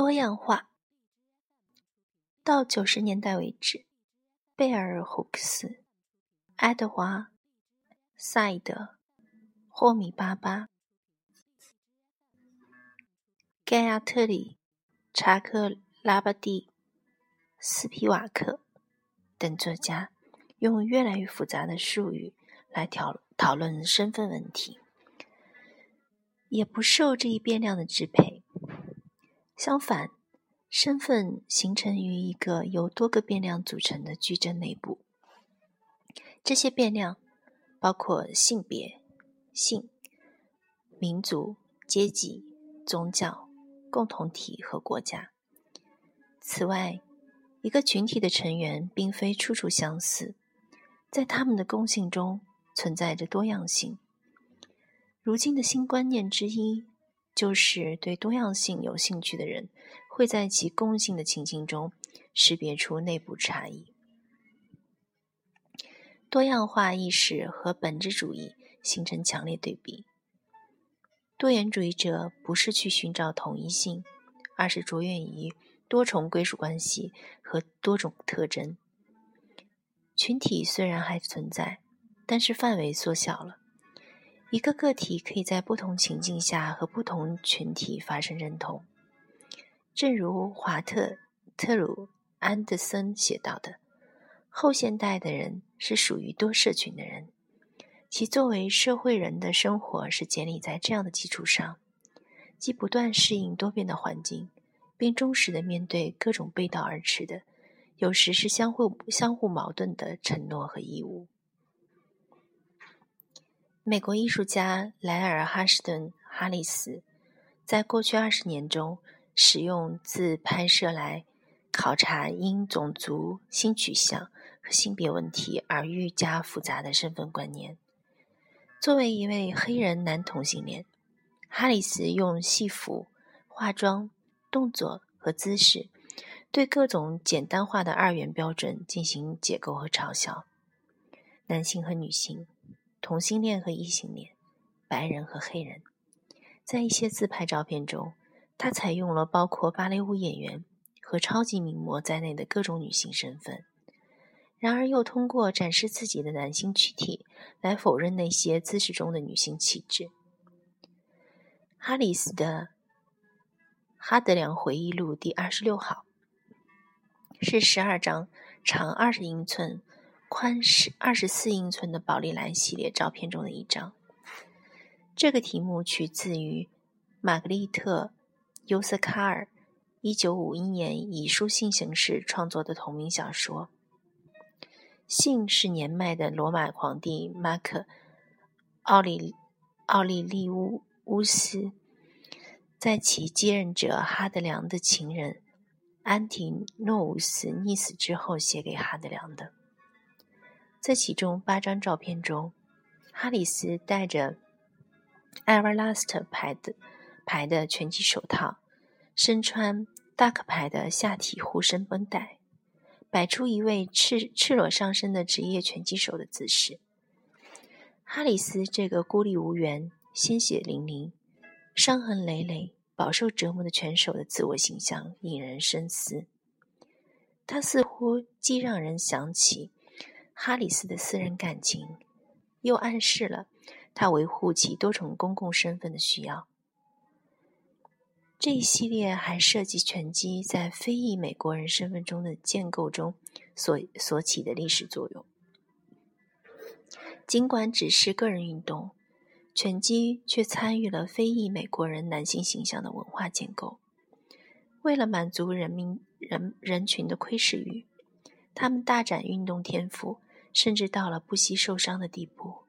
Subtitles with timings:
[0.00, 0.70] 多样化。
[2.42, 3.84] 到九十年代为止，
[4.56, 5.84] 贝尔·胡克斯、
[6.56, 7.18] 爱德华·
[8.16, 8.96] 萨义德、
[9.68, 10.70] 霍米·巴巴、
[13.62, 14.56] 盖亚特里、
[15.12, 15.68] 查克·
[16.00, 16.70] 拉巴蒂、
[17.58, 18.60] 斯皮瓦克
[19.36, 20.10] 等作家，
[20.60, 22.32] 用越来越复杂的术语
[22.70, 24.80] 来讨讨论身份问题，
[26.48, 28.39] 也不受这一变量的支配。
[29.60, 30.08] 相反。
[30.70, 35.00] 身份形成于一个由多个变量组成的矩阵内部，
[36.42, 37.18] 这些变量
[37.78, 39.02] 包括性别、
[39.52, 39.90] 性、
[40.98, 42.42] 民族、阶级、
[42.86, 43.50] 宗教、
[43.90, 45.30] 共同体和国家。
[46.40, 47.02] 此外，
[47.60, 50.34] 一个群体的成员并非处处相似，
[51.10, 52.40] 在他们的共性中
[52.74, 53.98] 存在着多样性。
[55.22, 56.86] 如今的新观念之一，
[57.34, 59.68] 就是对多样性有兴趣的人。
[60.12, 61.92] 会在其共性的情境中
[62.34, 63.94] 识别出内部差异。
[66.28, 70.04] 多样化意识和本质主义形成强烈对比。
[71.38, 74.04] 多元主义者不是去寻找统一性，
[74.58, 75.54] 而是着眼于
[75.88, 78.76] 多重归属关系和多种特征。
[80.14, 81.78] 群体虽然还存在，
[82.26, 83.59] 但是范围缩小了。
[84.50, 88.84] 一个个体可以在不同情境下和不同群体发生认同。
[89.94, 91.02] 正如华特·
[91.56, 92.08] 特鲁
[92.40, 93.76] 安德森写到的，
[94.48, 97.28] 后现代的人是属于多社群的人，
[98.08, 101.76] 其作为社会人的生活是建立在这样的基础上，
[102.58, 104.50] 即不断适应多变的环境，
[104.96, 107.42] 并忠实的面对各种背道而驰的，
[107.98, 111.28] 有时是相互相互矛盾的承诺和义务。
[113.82, 117.02] 美国艺术家莱尔·哈什顿·哈里斯
[117.64, 118.98] 在过去二十年中。
[119.42, 121.24] 使用自拍摄来
[121.72, 124.28] 考察因种族、性取向
[124.60, 127.78] 和性别问题而愈加复杂的身份观念。
[128.82, 130.84] 作为一位黑人男同性恋，
[131.48, 133.06] 哈里斯用戏服、
[133.48, 134.10] 化妆、
[134.50, 135.88] 动作和姿势，
[136.50, 140.44] 对各种简单化的二元标准进行解构和嘲笑：
[141.46, 142.46] 男性和女性、
[143.00, 144.32] 同性恋和异性恋、
[144.88, 145.82] 白人和黑人。
[146.64, 148.14] 在一些自拍照片中。
[148.62, 150.66] 他采用了包括芭蕾舞演员
[151.00, 153.64] 和超级名模在内的各种女性身份，
[154.58, 157.24] 然而又通过展示自己的男性躯体
[157.62, 160.10] 来否认那些姿势中的女性气质。
[161.78, 162.64] 哈里斯的
[163.96, 166.04] 《哈德良回忆录》第二十六号
[167.40, 168.28] 是十二张
[168.62, 169.80] 长二十英寸、
[170.30, 173.92] 宽十二十四英寸的宝丽来系列照片中的一张。
[175.16, 176.68] 这个题目取自于
[177.20, 178.12] 玛格丽特。
[178.66, 179.48] 尤瑟卡尔，
[180.00, 183.68] 一九五一年以书信形式创作的同名小说。
[185.08, 187.80] 信是年迈的罗马皇帝马克·
[188.82, 189.34] 奥里
[189.86, 191.72] 奥利利乌乌斯
[192.78, 195.42] 在其继任者哈德良的情人
[196.04, 199.52] 安提诺乌斯溺死之后写给哈德良的。
[200.80, 202.52] 在其中八张照片中，
[203.12, 204.36] 哈里斯戴着
[205.46, 206.74] Everlast 牌的。
[207.26, 208.56] 牌的拳击手套，
[209.14, 209.86] 身穿
[210.16, 212.38] Duck 牌的下体护身绷带，
[213.08, 216.80] 摆出一位赤赤裸上身的职业拳击手的姿势。
[218.02, 221.12] 哈里斯这个孤立无援、鲜血淋淋、
[221.72, 226.24] 伤痕累累、饱受折磨的拳手的自我形象引人深思。
[227.46, 229.70] 他似乎既让人想起
[230.42, 231.98] 哈里斯的私人感情，
[232.62, 233.46] 又暗示了
[233.92, 236.46] 他维护其多重公共身份的需要。
[238.38, 243.12] 这一系列还涉及拳击在非裔美国人身份中的建构中
[243.54, 245.26] 所所起的历史作用。
[247.26, 248.92] 尽管只是个人运动，
[249.54, 253.76] 拳击却参与了非裔美国人男性形象的文化建构。
[254.80, 257.84] 为了满足人民人人群的窥视欲，
[258.54, 260.16] 他们大展运动天赋，
[260.52, 262.62] 甚至到了不惜受伤的地步。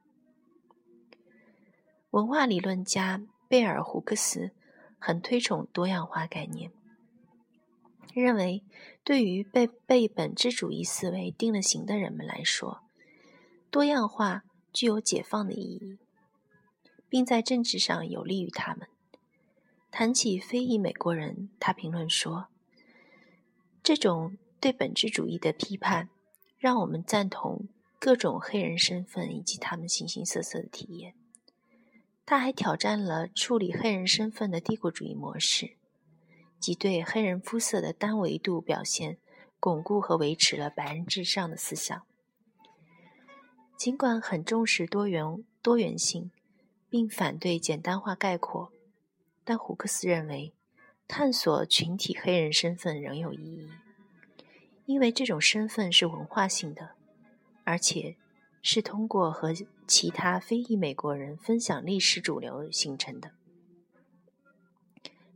[2.11, 4.51] 文化理论家贝尔·胡克斯。
[5.03, 6.71] 很推崇多样化概念，
[8.13, 8.63] 认为
[9.03, 12.83] 对于被被本质主义思维定了型的人们来说，
[13.71, 15.97] 多样化具有解放的意义，
[17.09, 18.87] 并在政治上有利于他们。
[19.89, 22.49] 谈起非裔美国人，他评论说
[23.81, 26.09] ：“这种对本质主义的批判，
[26.61, 27.67] 让我们赞同
[27.97, 31.15] 各种黑人身份以及他们形形色色的体验。”
[32.23, 35.75] 他还挑战了处理黑人身份的帝国主义模式，
[36.59, 39.17] 即对黑人肤色的单维度表现
[39.59, 42.03] 巩固和维持了白人至上的思想。
[43.75, 46.29] 尽管很重视多元多元性，
[46.87, 48.71] 并反对简单化概括，
[49.43, 50.53] 但胡克斯认为，
[51.07, 53.69] 探索群体黑人身份仍有意义，
[54.91, 56.91] 因为这种身份是文化性的，
[57.63, 58.17] 而且
[58.61, 59.53] 是通过和
[59.87, 63.31] 其他非裔美国人分享历史主流形成的。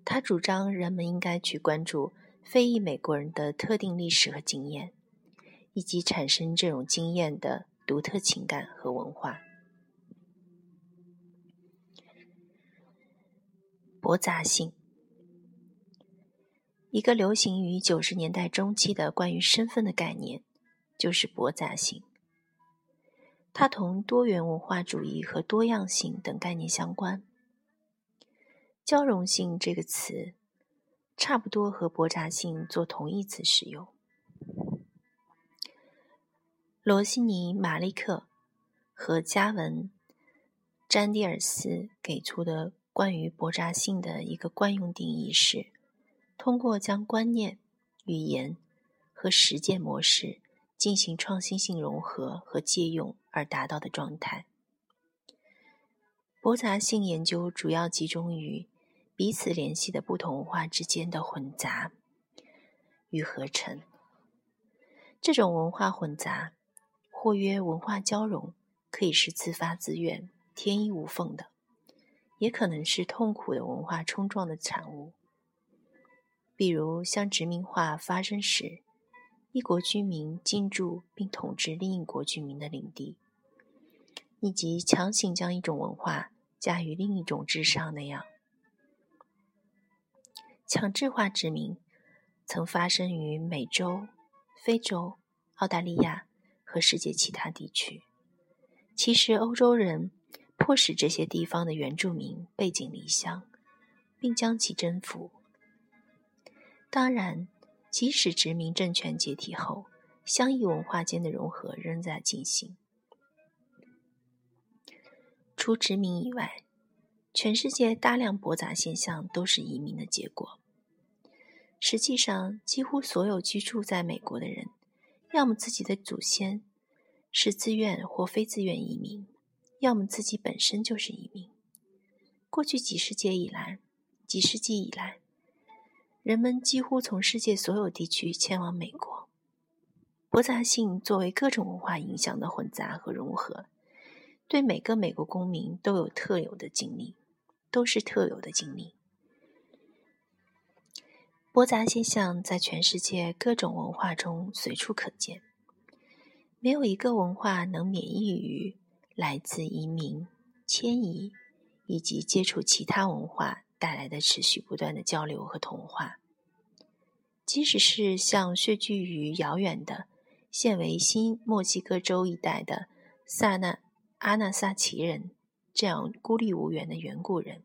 [0.04, 2.12] 他主张人们应该去关注
[2.44, 4.92] 非裔美国人的特定历史和经验，
[5.74, 9.40] 以及产生这种经验的独特情感和文化。
[14.00, 14.72] 驳杂性，
[16.95, 20.42] 一个流行于九十年代中期的关于身份的概念，
[20.97, 22.01] 就是驳杂性。
[23.51, 27.21] 它同多元文化主义和多样性等概念相关。
[28.86, 30.36] 交融性这个词，
[31.18, 33.89] 差不多和驳杂性做同义词使用。
[36.81, 38.25] 罗西尼、马利克
[38.94, 39.83] 和加文·
[40.88, 45.74] 詹蒂尔斯给出的关于驳杂性的一个惯用定义是：
[46.38, 47.58] 通过将观念、
[48.06, 48.58] 语言
[49.14, 50.40] 和实践模式
[50.78, 54.46] 进行创新性融合和借用而达到的状态。
[56.42, 58.68] 驳杂性研究主要集中于。
[59.18, 61.94] 彼此联系的不同文化之间的混杂
[63.12, 63.82] 与合成，
[65.22, 66.52] 这种文化混杂
[67.10, 68.54] 或曰文化交融，
[68.92, 71.46] 可以是自发自愿、天衣无缝的，
[72.40, 75.14] 也可能是痛苦的文化冲撞的产物。
[76.57, 78.80] 比如，像殖民化发生时，
[79.52, 83.18] 一国居民进驻并统治另一国居民的领地，
[84.40, 88.24] 以及强行将一种文化加于另一种之上那样。
[90.66, 91.78] 强制化殖民
[92.46, 94.08] 曾发生于美洲、
[94.63, 95.16] 非洲、
[95.56, 96.25] 澳大利亚
[96.63, 98.01] 和世界其他地区。
[98.96, 100.10] 其实，欧洲人
[100.58, 103.44] 迫使这些地方的原住民背井离乡，
[104.18, 105.31] 并将其征服。
[106.95, 107.50] 当然，
[107.92, 109.88] 即使殖民政权解体后，
[110.24, 112.77] 相异文化间的融合仍在进行。
[115.57, 116.63] 除殖民以外，
[117.33, 120.57] 全世界大量驳杂现象都是移民的结果。
[121.81, 124.69] 实际上，几乎所有居住在美国的人，
[125.33, 126.63] 要么自己的祖先
[127.30, 129.27] 是自愿或非自愿移民，
[129.80, 131.50] 要么自己本身就是移民。
[132.50, 133.80] 过去几世纪以来，
[134.25, 135.19] 几世纪以来，
[136.25, 139.30] 人们几乎从世界所有地区迁往美国。
[140.31, 143.68] 驳杂性作为各种文化影响的混杂和融合。
[144.48, 147.13] 对每个美国公民都有特有的经历，
[147.69, 148.95] 都是特有的经历。
[151.51, 155.44] 驳杂现象在全世界各种文化中随处可见，
[156.60, 158.75] 没有一个文化能免疫于
[159.13, 160.27] 来自移民、
[160.66, 161.31] 迁移
[161.86, 166.19] 以及接触其他文化带来的持续不断的交流和同化。
[167.45, 170.06] 即使是像穴居于遥远的、
[170.51, 172.88] 现为新墨西哥州一带的
[173.25, 173.80] 萨那。
[174.19, 175.30] 阿纳萨奇人
[175.72, 177.62] 这样孤立无援的远古人，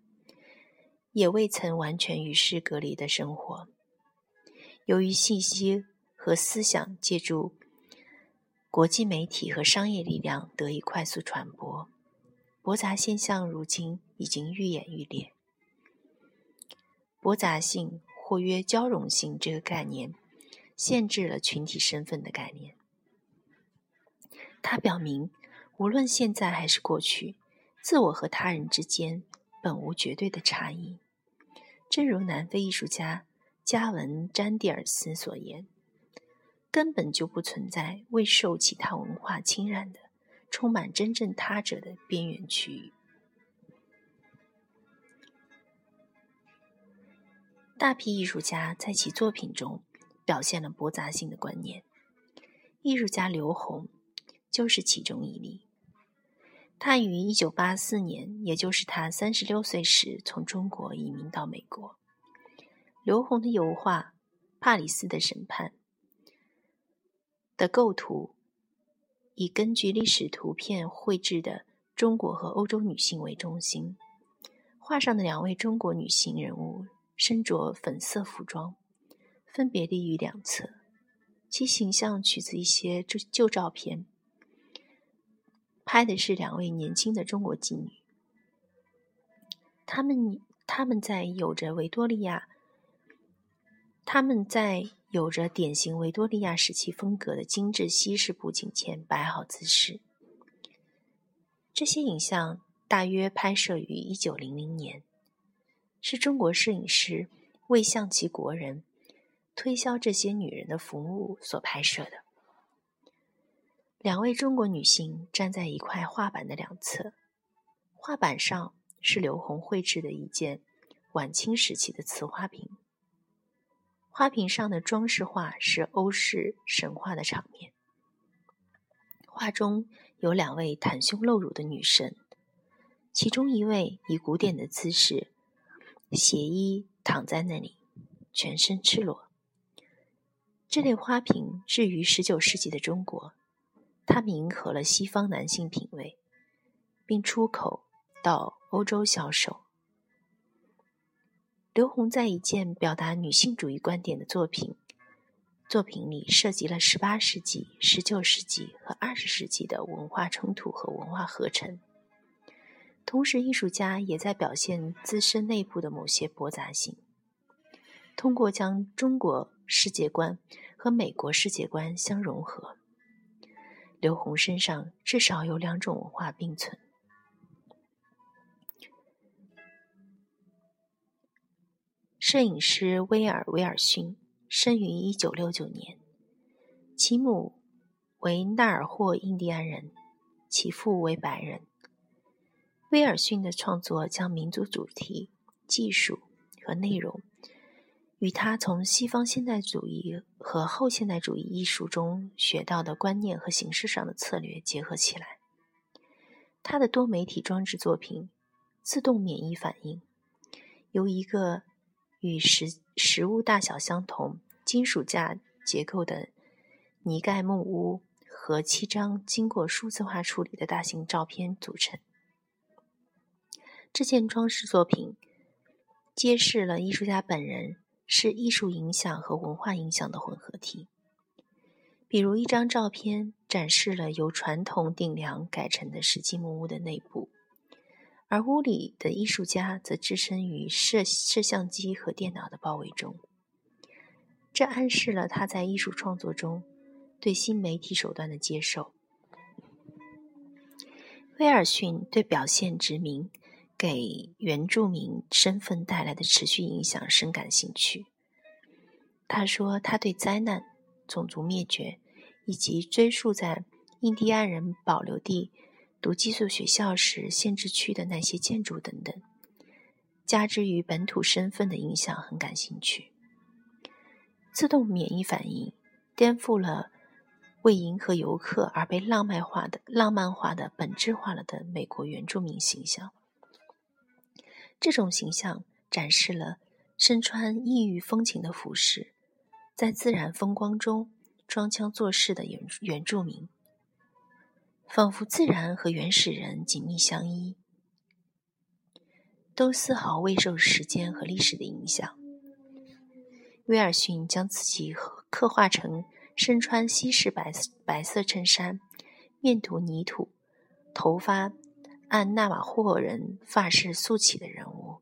[1.13, 3.67] 也未曾完全与世隔离的生活。
[4.85, 7.55] 由于信息和思想借助
[8.69, 11.89] 国际媒体和商业力量得以快速传播，
[12.61, 15.33] 驳杂现象如今已经愈演愈烈。
[17.21, 20.15] 驳杂性或曰交融性这个概念，
[20.77, 22.75] 限制了群体身份的概念。
[24.61, 25.31] 它表明。
[25.77, 27.37] 无论现在还是过去，
[27.83, 29.23] 自我和他人之间
[29.63, 30.99] 本无绝对的差异。
[31.89, 33.25] 正如南非艺术家
[33.65, 35.67] 加文·詹蒂尔斯所言
[36.71, 40.01] ：“根本就不存在未受其他文化侵染的、
[40.51, 42.93] 充满真正他者的边缘区域。”
[47.81, 49.83] 大批艺术家在其作品中
[50.27, 51.83] 表现了驳杂性的观念。
[52.83, 53.89] 艺术家刘虹
[54.51, 55.63] 就是其中一例。
[56.79, 61.97] 他于一九八四年，也就是他三十六岁时，从中国移民到美国。
[63.03, 64.13] 刘虹的油画
[64.61, 65.73] 《帕里斯的审判》
[67.57, 68.35] 的构图，
[69.37, 71.65] 以根据历史图片绘制的
[71.97, 73.97] 中国和欧洲女性为中心。
[74.79, 76.85] 画上的两位中国女性人物
[77.21, 78.77] 身着粉色服装，
[79.45, 80.71] 分别立于两侧，
[81.51, 84.07] 其形象取自一些旧旧照片。
[85.85, 87.91] 拍的是两位年轻的中国妓女，
[89.85, 92.49] 她们她们在有着维多利亚
[94.07, 100.01] 他们在有着典型维多利亚时期风格的精致西式布景前摆好姿势。
[101.75, 105.03] 这些影像大约拍摄于一九零零年，
[106.01, 107.29] 是中国摄影师
[107.69, 108.83] 为向其国人
[109.55, 112.23] 推销这些女人的服务所拍摄的。
[113.99, 117.13] 两位中国女性站在一块画板的两侧，
[117.95, 120.63] 画板上是刘红绘制的一件
[121.13, 122.71] 晚清时期的瓷花瓶。
[124.11, 127.73] 花瓶上的装饰画是欧式神话的场面。
[129.27, 129.87] 画中
[130.19, 132.17] 有两位袒胸露乳的女神，
[133.13, 135.29] 其中一位以古典的姿势
[136.13, 137.77] 斜衣躺在那里，
[138.33, 139.29] 全身赤裸。
[140.69, 143.33] 这类花瓶置于十九世纪的中国，
[144.07, 146.19] 它们迎合了西方男性品味，
[147.07, 147.85] 并出口
[148.23, 149.61] 到欧洲销售。
[151.73, 154.75] 刘洪在一件表达女性主义观点的作品
[155.69, 161.79] 作品里，涉及了十八世纪、十九世纪和二十世纪的文化冲突和文化合成。
[163.11, 166.97] 同时，艺术家也在表现自身内部的某些驳杂性，
[168.17, 170.39] 通过将中国世界观
[170.77, 172.77] 和美国世界观相融合。
[173.99, 176.79] 刘虹身上至少有两种文化并存。
[182.21, 184.17] 摄影师威尔·威尔逊
[184.49, 185.99] 生于一九六九年，
[186.97, 187.61] 其母
[188.21, 189.91] 为纳尔霍印第安人，
[190.49, 191.67] 其父为白人。
[192.91, 195.31] 威尔逊的创作将民族主题、
[195.67, 196.21] 技术
[196.65, 197.21] 和内容
[198.19, 205.39] 与他从西方现代主义和后现代主义艺术中学到的观念和形式上的策略结合起来。
[206.63, 208.25] 他的多媒体装置作品
[208.83, 209.97] 《自动免疫反应》
[210.93, 211.63] 由一个。
[212.21, 212.67] 与实
[212.97, 216.29] 实物大小相同、金属架结构的
[217.03, 221.99] 泥盖木屋和七张经过数字化处理的大型照片组成。
[223.93, 225.17] 这件装饰作品
[226.15, 230.87] 揭示了艺术家本人是艺术影响和文化影响的混合体。
[232.07, 237.29] 比如，一张照片展示了由传统顶梁改成的实际木屋的内部。
[238.29, 243.17] 而屋里的艺术家则置身于摄摄像机和电脑的包围中，
[244.53, 246.63] 这暗示了他在艺术创作中
[247.19, 248.93] 对新媒体手段的接受。
[251.39, 253.31] 威尔逊对表现殖民
[253.81, 258.05] 给原住民身份带来的持续影响深感兴趣。
[259.27, 260.67] 他说：“他对灾难、
[261.09, 261.99] 种族灭绝
[262.45, 263.65] 以及追溯在
[264.01, 265.51] 印第安人保留地。”
[265.99, 269.15] 读寄宿学校时，限制区的那些建筑等等，
[270.27, 273.13] 加之于本土身份的影响，很感兴趣。
[274.53, 275.73] 自动免疫反应
[276.15, 276.91] 颠覆了
[277.63, 283.13] 为迎合游客而被浪漫化的、浪漫化的、本质化了的美国原住民形象。
[284.81, 286.57] 这种形象展示了
[286.97, 289.13] 身穿异域风情的服饰，
[289.77, 291.13] 在自然风光中
[291.47, 293.49] 装腔作势的原原住民。
[294.89, 297.55] 仿佛自然和原始人紧密相依，
[299.55, 302.19] 都丝毫未受时间和历史的影响。
[303.67, 304.93] 威尔逊将自己
[305.31, 307.53] 刻画成身穿西式白
[307.85, 308.81] 白色衬衫、
[309.39, 310.33] 面涂泥土、
[310.93, 311.53] 头发
[312.11, 314.99] 按纳瓦霍人发式塑起的人物。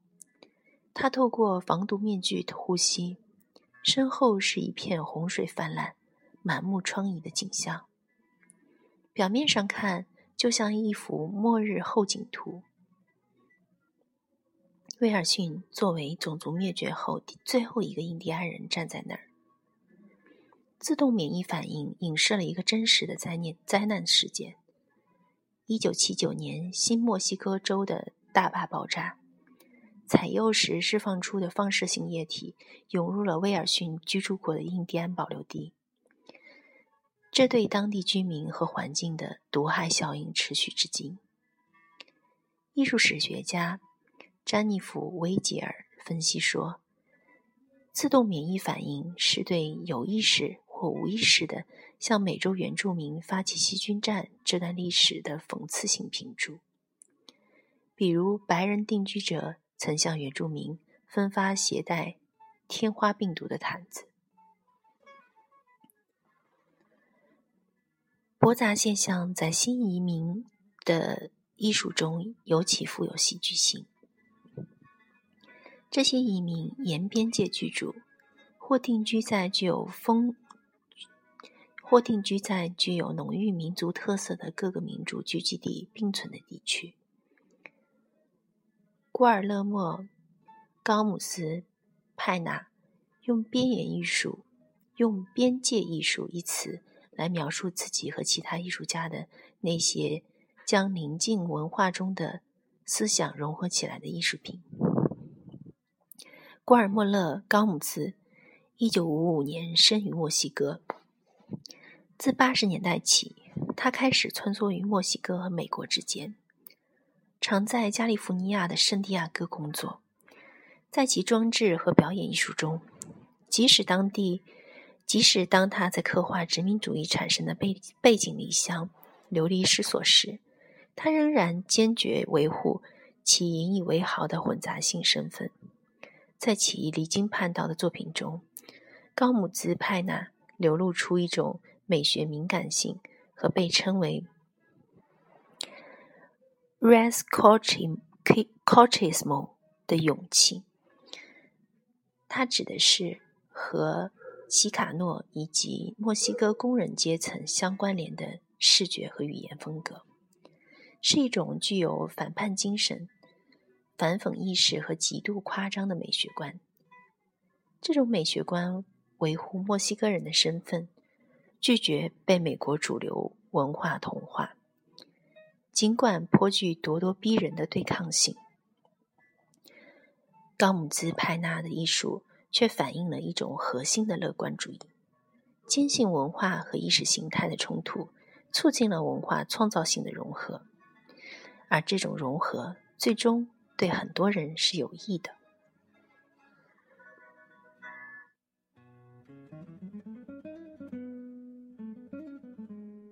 [0.92, 3.16] 他透过防毒面具呼吸，
[3.82, 5.94] 身后是一片洪水泛滥、
[6.42, 7.86] 满目疮痍的景象。
[9.14, 10.04] 表面上看，
[10.36, 12.62] 就像一幅末日后景图。
[15.00, 19.30] 威尔逊作为种族灭绝后最后一个印第安人站在那儿。
[20.78, 24.56] 自动免疫反应影射了一个真实的灾难灾难事件：
[25.70, 29.18] 一九七九年新墨西哥州的大坝爆炸，
[30.06, 32.54] 采铀时释放出的放射性液体
[32.88, 35.74] 涌入了威尔逊居住过的印第安保留地。
[37.30, 41.18] 这对当地居民和环境的毒害效应持续至今。
[42.72, 43.78] 艺术史学家
[44.46, 46.80] 詹妮弗·威吉尔分析说
[47.92, 51.66] ：“自动免疫反应是对有意识或无意识的
[51.98, 56.58] 向美洲原住民发起细菌战这段历史的讽刺性评注。
[57.94, 62.16] 比如，白人定居者曾向原住民分发携带
[62.68, 64.06] 天花病毒的毯子。”
[68.38, 70.44] 驳杂现象在新移民
[70.84, 73.84] 的艺术中尤其富有戏剧性。
[75.90, 77.96] 这些移民沿边界居住，
[78.56, 80.36] 或定居在具有风，
[81.90, 86.94] 或定居在具有浓郁民族特色的各个民族聚集地并存的地区。
[89.10, 90.00] 古尔勒莫·
[90.82, 91.62] 高姆斯
[92.14, 92.68] 派纳
[93.22, 94.44] 用边缘艺术、
[94.96, 99.26] 用边界艺术一词来描述自己和其他艺术家的
[99.60, 100.22] 那些
[100.66, 102.42] 将宁静文化中的
[102.84, 104.62] 思想融合起来的艺术品。
[106.66, 108.12] 古尔莫勒·高姆斯，
[108.76, 110.82] 一九五五年生于墨西哥。
[112.16, 113.36] 自八十年代起，
[113.76, 116.34] 他开始穿梭于墨西哥和美国之间。
[117.40, 120.00] 常在加利福尼亚的圣地亚哥工作，
[120.90, 122.80] 在其装置和表演艺术中，
[123.48, 124.42] 即使当地，
[125.06, 128.90] 即使当他在刻画殖民主义产生的背背井离乡、
[129.28, 130.40] 流离失所时，
[130.96, 132.82] 他仍然坚决维护
[133.22, 135.52] 其引以为豪的混杂性身份。
[136.36, 138.40] 在其离经叛道的作品中，
[139.14, 143.00] 高姆兹派纳流露出一种美学敏感性
[143.34, 144.26] 和被称为。
[146.80, 147.22] res
[148.64, 149.54] cortismo
[149.86, 150.62] 的勇气，
[152.28, 154.12] 它指的是和
[154.48, 160.02] 奇卡诺以及墨西哥工人阶层相关联的视觉和语言风格，
[161.02, 163.08] 是一种具有反叛精神、
[163.96, 166.60] 反讽意识和极度夸张的美学观。
[167.80, 168.84] 这种美学观
[169.18, 170.88] 维护墨西哥人的身份，
[171.60, 174.54] 拒绝被美国主流文化同化。
[175.72, 178.34] 尽管颇具咄咄逼人的对抗性，
[180.56, 184.80] 高姆兹派纳的艺术却反映了一种核心的乐观主义，
[185.66, 188.08] 坚信文化和意识形态的冲突
[188.50, 190.62] 促进了文化创造性的融合，
[191.68, 195.37] 而这种融合最终对很多人是有益的。